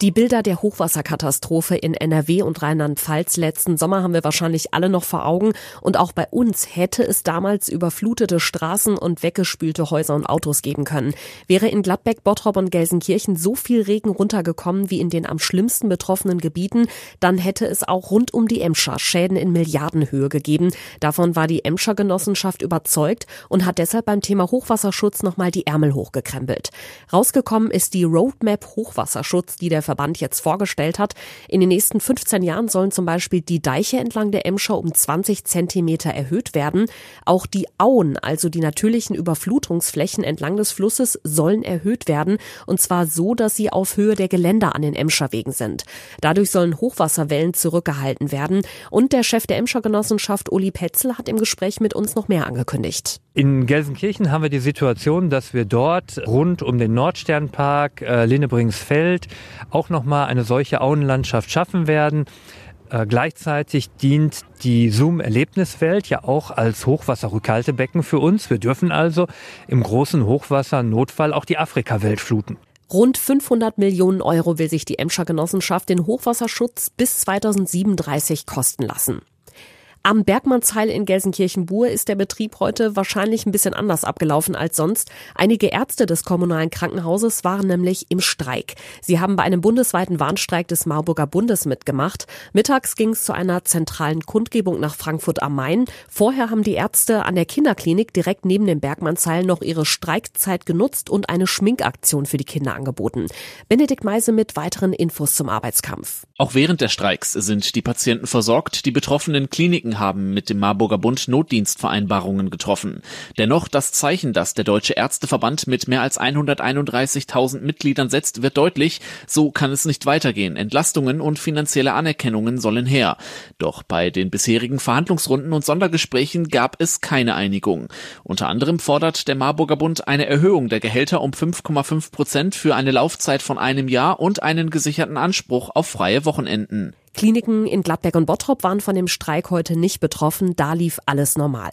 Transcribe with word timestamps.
Die 0.00 0.12
Bilder 0.12 0.44
der 0.44 0.62
Hochwasserkatastrophe 0.62 1.74
in 1.74 1.92
NRW 1.92 2.42
und 2.42 2.62
Rheinland-Pfalz 2.62 3.36
letzten 3.36 3.76
Sommer 3.76 4.00
haben 4.04 4.14
wir 4.14 4.22
wahrscheinlich 4.22 4.72
alle 4.72 4.88
noch 4.88 5.02
vor 5.02 5.26
Augen. 5.26 5.54
Und 5.80 5.96
auch 5.96 6.12
bei 6.12 6.28
uns 6.30 6.76
hätte 6.76 7.02
es 7.02 7.24
damals 7.24 7.68
überflutete 7.68 8.38
Straßen 8.38 8.96
und 8.96 9.24
weggespülte 9.24 9.90
Häuser 9.90 10.14
und 10.14 10.26
Autos 10.26 10.62
geben 10.62 10.84
können. 10.84 11.14
Wäre 11.48 11.66
in 11.66 11.82
Gladbeck, 11.82 12.22
Bottrop 12.22 12.56
und 12.56 12.70
Gelsenkirchen 12.70 13.34
so 13.34 13.56
viel 13.56 13.82
Regen 13.82 14.10
runtergekommen 14.10 14.88
wie 14.88 15.00
in 15.00 15.10
den 15.10 15.26
am 15.26 15.40
schlimmsten 15.40 15.88
betroffenen 15.88 16.38
Gebieten, 16.38 16.86
dann 17.18 17.36
hätte 17.36 17.66
es 17.66 17.82
auch 17.82 18.12
rund 18.12 18.32
um 18.32 18.46
die 18.46 18.60
Emscher 18.60 19.00
Schäden 19.00 19.36
in 19.36 19.50
Milliardenhöhe 19.50 20.28
gegeben. 20.28 20.70
Davon 21.00 21.34
war 21.34 21.48
die 21.48 21.64
Emscher 21.64 21.96
Genossenschaft 21.96 22.62
überzeugt 22.62 23.26
und 23.48 23.66
hat 23.66 23.78
deshalb 23.78 24.04
beim 24.04 24.20
Thema 24.20 24.48
Hochwasserschutz 24.48 25.24
nochmal 25.24 25.50
die 25.50 25.66
Ärmel 25.66 25.92
hochgekrempelt. 25.92 26.70
Rausgekommen 27.12 27.72
ist 27.72 27.94
die 27.94 28.04
Roadmap 28.04 28.64
Hochwasserschutz, 28.76 29.56
die 29.56 29.68
der 29.68 29.87
Verband 29.88 30.20
jetzt 30.20 30.40
vorgestellt 30.40 30.98
hat. 30.98 31.14
In 31.48 31.60
den 31.60 31.70
nächsten 31.70 31.98
15 31.98 32.42
Jahren 32.42 32.68
sollen 32.68 32.90
zum 32.90 33.06
Beispiel 33.06 33.40
die 33.40 33.62
Deiche 33.62 33.96
entlang 33.96 34.30
der 34.32 34.44
Emscher 34.44 34.76
um 34.76 34.92
20 34.92 35.44
Zentimeter 35.44 36.10
erhöht 36.10 36.54
werden. 36.54 36.90
Auch 37.24 37.46
die 37.46 37.66
Auen, 37.78 38.18
also 38.18 38.50
die 38.50 38.60
natürlichen 38.60 39.16
Überflutungsflächen 39.16 40.24
entlang 40.24 40.58
des 40.58 40.72
Flusses, 40.72 41.18
sollen 41.24 41.62
erhöht 41.62 42.06
werden. 42.06 42.36
Und 42.66 42.82
zwar 42.82 43.06
so, 43.06 43.34
dass 43.34 43.56
sie 43.56 43.70
auf 43.70 43.96
Höhe 43.96 44.14
der 44.14 44.28
Geländer 44.28 44.74
an 44.74 44.82
den 44.82 44.94
Emscherwegen 44.94 45.54
sind. 45.54 45.84
Dadurch 46.20 46.50
sollen 46.50 46.78
Hochwasserwellen 46.78 47.54
zurückgehalten 47.54 48.30
werden. 48.30 48.60
Und 48.90 49.14
der 49.14 49.22
Chef 49.22 49.46
der 49.46 49.56
Emscher 49.56 49.80
Genossenschaft, 49.80 50.52
Uli 50.52 50.70
Petzel, 50.70 51.16
hat 51.16 51.30
im 51.30 51.38
Gespräch 51.38 51.80
mit 51.80 51.94
uns 51.94 52.14
noch 52.14 52.28
mehr 52.28 52.46
angekündigt. 52.46 53.22
In 53.38 53.66
Gelsenkirchen 53.66 54.32
haben 54.32 54.42
wir 54.42 54.50
die 54.50 54.58
Situation, 54.58 55.30
dass 55.30 55.54
wir 55.54 55.64
dort 55.64 56.18
rund 56.26 56.60
um 56.60 56.76
den 56.76 56.92
Nordsternpark, 56.92 58.02
äh, 58.02 58.24
Linnebringsfeld, 58.24 59.28
auch 59.78 59.90
nochmal 59.90 60.26
eine 60.26 60.42
solche 60.42 60.80
Auenlandschaft 60.80 61.50
schaffen 61.50 61.86
werden. 61.86 62.24
Äh, 62.90 63.06
gleichzeitig 63.06 63.90
dient 63.90 64.40
die 64.64 64.90
Zoom-Erlebniswelt 64.90 66.08
ja 66.08 66.24
auch 66.24 66.50
als 66.50 66.84
Hochwasserrückhaltebecken 66.84 68.02
für 68.02 68.18
uns. 68.18 68.50
Wir 68.50 68.58
dürfen 68.58 68.90
also 68.90 69.28
im 69.68 69.82
großen 69.82 70.24
Hochwasser-Notfall 70.24 71.32
auch 71.32 71.44
die 71.44 71.58
Afrika-Welt 71.58 72.20
fluten. 72.20 72.56
Rund 72.92 73.18
500 73.18 73.78
Millionen 73.78 74.20
Euro 74.20 74.58
will 74.58 74.68
sich 74.68 74.84
die 74.84 74.98
Emscher 74.98 75.24
Genossenschaft 75.24 75.90
den 75.90 76.06
Hochwasserschutz 76.06 76.90
bis 76.90 77.20
2037 77.20 78.46
kosten 78.46 78.82
lassen. 78.82 79.20
Am 80.04 80.24
Bergmannsheil 80.24 80.88
in 80.90 81.04
Gelsenkirchen-Bur 81.04 81.88
ist 81.88 82.08
der 82.08 82.14
Betrieb 82.14 82.60
heute 82.60 82.94
wahrscheinlich 82.94 83.44
ein 83.44 83.52
bisschen 83.52 83.74
anders 83.74 84.04
abgelaufen 84.04 84.54
als 84.54 84.76
sonst. 84.76 85.10
Einige 85.34 85.66
Ärzte 85.66 86.06
des 86.06 86.22
kommunalen 86.22 86.70
Krankenhauses 86.70 87.42
waren 87.42 87.66
nämlich 87.66 88.06
im 88.08 88.20
Streik. 88.20 88.76
Sie 89.02 89.18
haben 89.18 89.34
bei 89.34 89.42
einem 89.42 89.60
bundesweiten 89.60 90.20
Warnstreik 90.20 90.68
des 90.68 90.86
Marburger 90.86 91.26
Bundes 91.26 91.66
mitgemacht. 91.66 92.26
Mittags 92.52 92.94
ging 92.94 93.10
es 93.10 93.24
zu 93.24 93.32
einer 93.32 93.64
zentralen 93.64 94.22
Kundgebung 94.22 94.78
nach 94.78 94.94
Frankfurt 94.94 95.42
am 95.42 95.56
Main. 95.56 95.84
Vorher 96.08 96.48
haben 96.48 96.62
die 96.62 96.74
Ärzte 96.74 97.24
an 97.26 97.34
der 97.34 97.44
Kinderklinik 97.44 98.14
direkt 98.14 98.44
neben 98.44 98.66
dem 98.66 98.80
Bergmannsheil 98.80 99.44
noch 99.44 99.62
ihre 99.62 99.84
Streikzeit 99.84 100.64
genutzt 100.64 101.10
und 101.10 101.28
eine 101.28 101.48
Schminkaktion 101.48 102.24
für 102.24 102.36
die 102.36 102.44
Kinder 102.44 102.74
angeboten. 102.74 103.26
Benedikt 103.68 104.04
Meise 104.04 104.30
mit 104.32 104.56
weiteren 104.56 104.92
Infos 104.92 105.34
zum 105.34 105.48
Arbeitskampf. 105.48 106.24
Auch 106.38 106.54
während 106.54 106.80
der 106.80 106.88
Streiks 106.88 107.32
sind 107.32 107.74
die 107.74 107.82
Patienten 107.82 108.28
versorgt. 108.28 108.86
Die 108.86 108.92
betroffenen 108.92 109.50
Kliniken 109.50 109.87
haben 109.96 110.34
mit 110.34 110.50
dem 110.50 110.58
Marburger 110.58 110.98
Bund 110.98 111.28
Notdienstvereinbarungen 111.28 112.50
getroffen. 112.50 113.00
Dennoch 113.38 113.68
das 113.68 113.92
Zeichen, 113.92 114.32
das 114.32 114.52
der 114.54 114.64
Deutsche 114.64 114.94
Ärzteverband 114.94 115.66
mit 115.66 115.88
mehr 115.88 116.02
als 116.02 116.20
131.000 116.20 117.60
Mitgliedern 117.60 118.10
setzt, 118.10 118.42
wird 118.42 118.58
deutlich, 118.58 119.00
so 119.26 119.50
kann 119.50 119.70
es 119.70 119.84
nicht 119.84 120.04
weitergehen. 120.04 120.56
Entlastungen 120.56 121.20
und 121.20 121.38
finanzielle 121.38 121.92
Anerkennungen 121.92 122.58
sollen 122.58 122.86
her. 122.86 123.16
Doch 123.58 123.82
bei 123.82 124.10
den 124.10 124.30
bisherigen 124.30 124.80
Verhandlungsrunden 124.80 125.52
und 125.52 125.64
Sondergesprächen 125.64 126.48
gab 126.48 126.76
es 126.80 127.00
keine 127.00 127.34
Einigung. 127.36 127.88
Unter 128.24 128.48
anderem 128.48 128.78
fordert 128.80 129.28
der 129.28 129.36
Marburger 129.36 129.76
Bund 129.76 130.08
eine 130.08 130.26
Erhöhung 130.26 130.68
der 130.68 130.80
Gehälter 130.80 131.20
um 131.20 131.30
5,5 131.30 132.10
Prozent 132.10 132.54
für 132.54 132.74
eine 132.74 132.90
Laufzeit 132.90 133.42
von 133.42 133.58
einem 133.58 133.88
Jahr 133.88 134.20
und 134.20 134.42
einen 134.42 134.70
gesicherten 134.70 135.16
Anspruch 135.16 135.70
auf 135.74 135.86
freie 135.86 136.24
Wochenenden. 136.24 136.94
Kliniken 137.18 137.66
in 137.66 137.82
Gladbeck 137.82 138.14
und 138.14 138.26
Bottrop 138.26 138.62
waren 138.62 138.80
von 138.80 138.94
dem 138.94 139.08
Streik 139.08 139.50
heute 139.50 139.76
nicht 139.76 139.98
betroffen, 139.98 140.54
da 140.54 140.74
lief 140.74 141.00
alles 141.04 141.36
normal. 141.36 141.72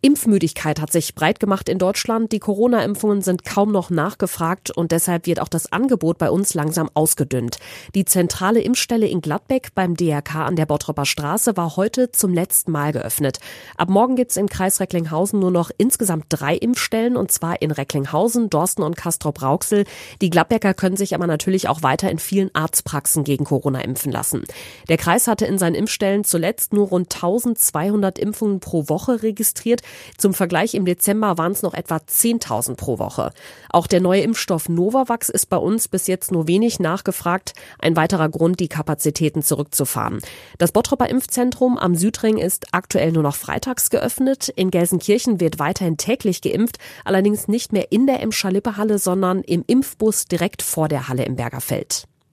Impfmüdigkeit 0.00 0.80
hat 0.80 0.92
sich 0.92 1.16
breit 1.16 1.40
gemacht 1.40 1.68
in 1.68 1.78
Deutschland. 1.78 2.30
Die 2.30 2.38
Corona-Impfungen 2.38 3.20
sind 3.20 3.44
kaum 3.44 3.72
noch 3.72 3.90
nachgefragt 3.90 4.70
und 4.70 4.92
deshalb 4.92 5.26
wird 5.26 5.40
auch 5.40 5.48
das 5.48 5.72
Angebot 5.72 6.18
bei 6.18 6.30
uns 6.30 6.54
langsam 6.54 6.88
ausgedünnt. 6.94 7.58
Die 7.96 8.04
zentrale 8.04 8.60
Impfstelle 8.60 9.08
in 9.08 9.20
Gladbeck 9.20 9.74
beim 9.74 9.96
DRK 9.96 10.36
an 10.46 10.54
der 10.54 10.66
Bottropper 10.66 11.04
Straße 11.04 11.56
war 11.56 11.74
heute 11.74 12.12
zum 12.12 12.32
letzten 12.32 12.70
Mal 12.70 12.92
geöffnet. 12.92 13.40
Ab 13.76 13.88
morgen 13.88 14.14
gibt 14.14 14.30
es 14.30 14.36
im 14.36 14.48
Kreis 14.48 14.78
Recklinghausen 14.78 15.40
nur 15.40 15.50
noch 15.50 15.72
insgesamt 15.78 16.26
drei 16.28 16.54
Impfstellen 16.54 17.16
und 17.16 17.32
zwar 17.32 17.60
in 17.60 17.72
Recklinghausen, 17.72 18.50
Dorsten 18.50 18.84
und 18.84 18.96
Castrop-Rauxel. 18.96 19.84
Die 20.22 20.30
Gladbecker 20.30 20.74
können 20.74 20.96
sich 20.96 21.16
aber 21.16 21.26
natürlich 21.26 21.68
auch 21.68 21.82
weiter 21.82 22.08
in 22.08 22.20
vielen 22.20 22.54
Arztpraxen 22.54 23.24
gegen 23.24 23.44
Corona 23.44 23.80
impfen 23.80 24.12
lassen. 24.12 24.44
Der 24.88 24.96
Kreis 24.96 25.26
hatte 25.26 25.44
in 25.44 25.58
seinen 25.58 25.74
Impfstellen 25.74 26.22
zuletzt 26.22 26.72
nur 26.72 26.86
rund 26.86 27.12
1200 27.12 28.16
Impfungen 28.20 28.60
pro 28.60 28.88
Woche 28.88 29.24
registriert. 29.24 29.82
Zum 30.16 30.34
Vergleich 30.34 30.74
im 30.74 30.84
Dezember 30.84 31.38
waren 31.38 31.52
es 31.52 31.62
noch 31.62 31.74
etwa 31.74 31.96
10.000 31.96 32.76
pro 32.76 32.98
Woche. 32.98 33.30
Auch 33.70 33.86
der 33.86 34.00
neue 34.00 34.22
Impfstoff 34.22 34.68
Novavax 34.68 35.28
ist 35.28 35.46
bei 35.46 35.56
uns 35.56 35.88
bis 35.88 36.06
jetzt 36.06 36.32
nur 36.32 36.48
wenig 36.48 36.80
nachgefragt. 36.80 37.52
Ein 37.78 37.94
weiterer 37.94 38.28
Grund, 38.28 38.58
die 38.60 38.68
Kapazitäten 38.68 39.42
zurückzufahren. 39.42 40.20
Das 40.58 40.72
Bottropper 40.72 41.08
Impfzentrum 41.08 41.78
am 41.78 41.94
Südring 41.94 42.38
ist 42.38 42.68
aktuell 42.72 43.12
nur 43.12 43.22
noch 43.22 43.36
freitags 43.36 43.90
geöffnet. 43.90 44.48
In 44.48 44.70
Gelsenkirchen 44.70 45.40
wird 45.40 45.58
weiterhin 45.58 45.96
täglich 45.96 46.42
geimpft, 46.42 46.78
allerdings 47.04 47.46
nicht 47.46 47.72
mehr 47.72 47.92
in 47.92 48.06
der 48.06 48.20
Emscher-Lippe-Halle, 48.20 48.98
sondern 48.98 49.42
im 49.42 49.62
Impfbus 49.66 50.26
direkt 50.26 50.62
vor 50.62 50.88
der 50.88 51.08
Halle 51.08 51.24
im 51.24 51.36
Bergerfeld. 51.36 52.07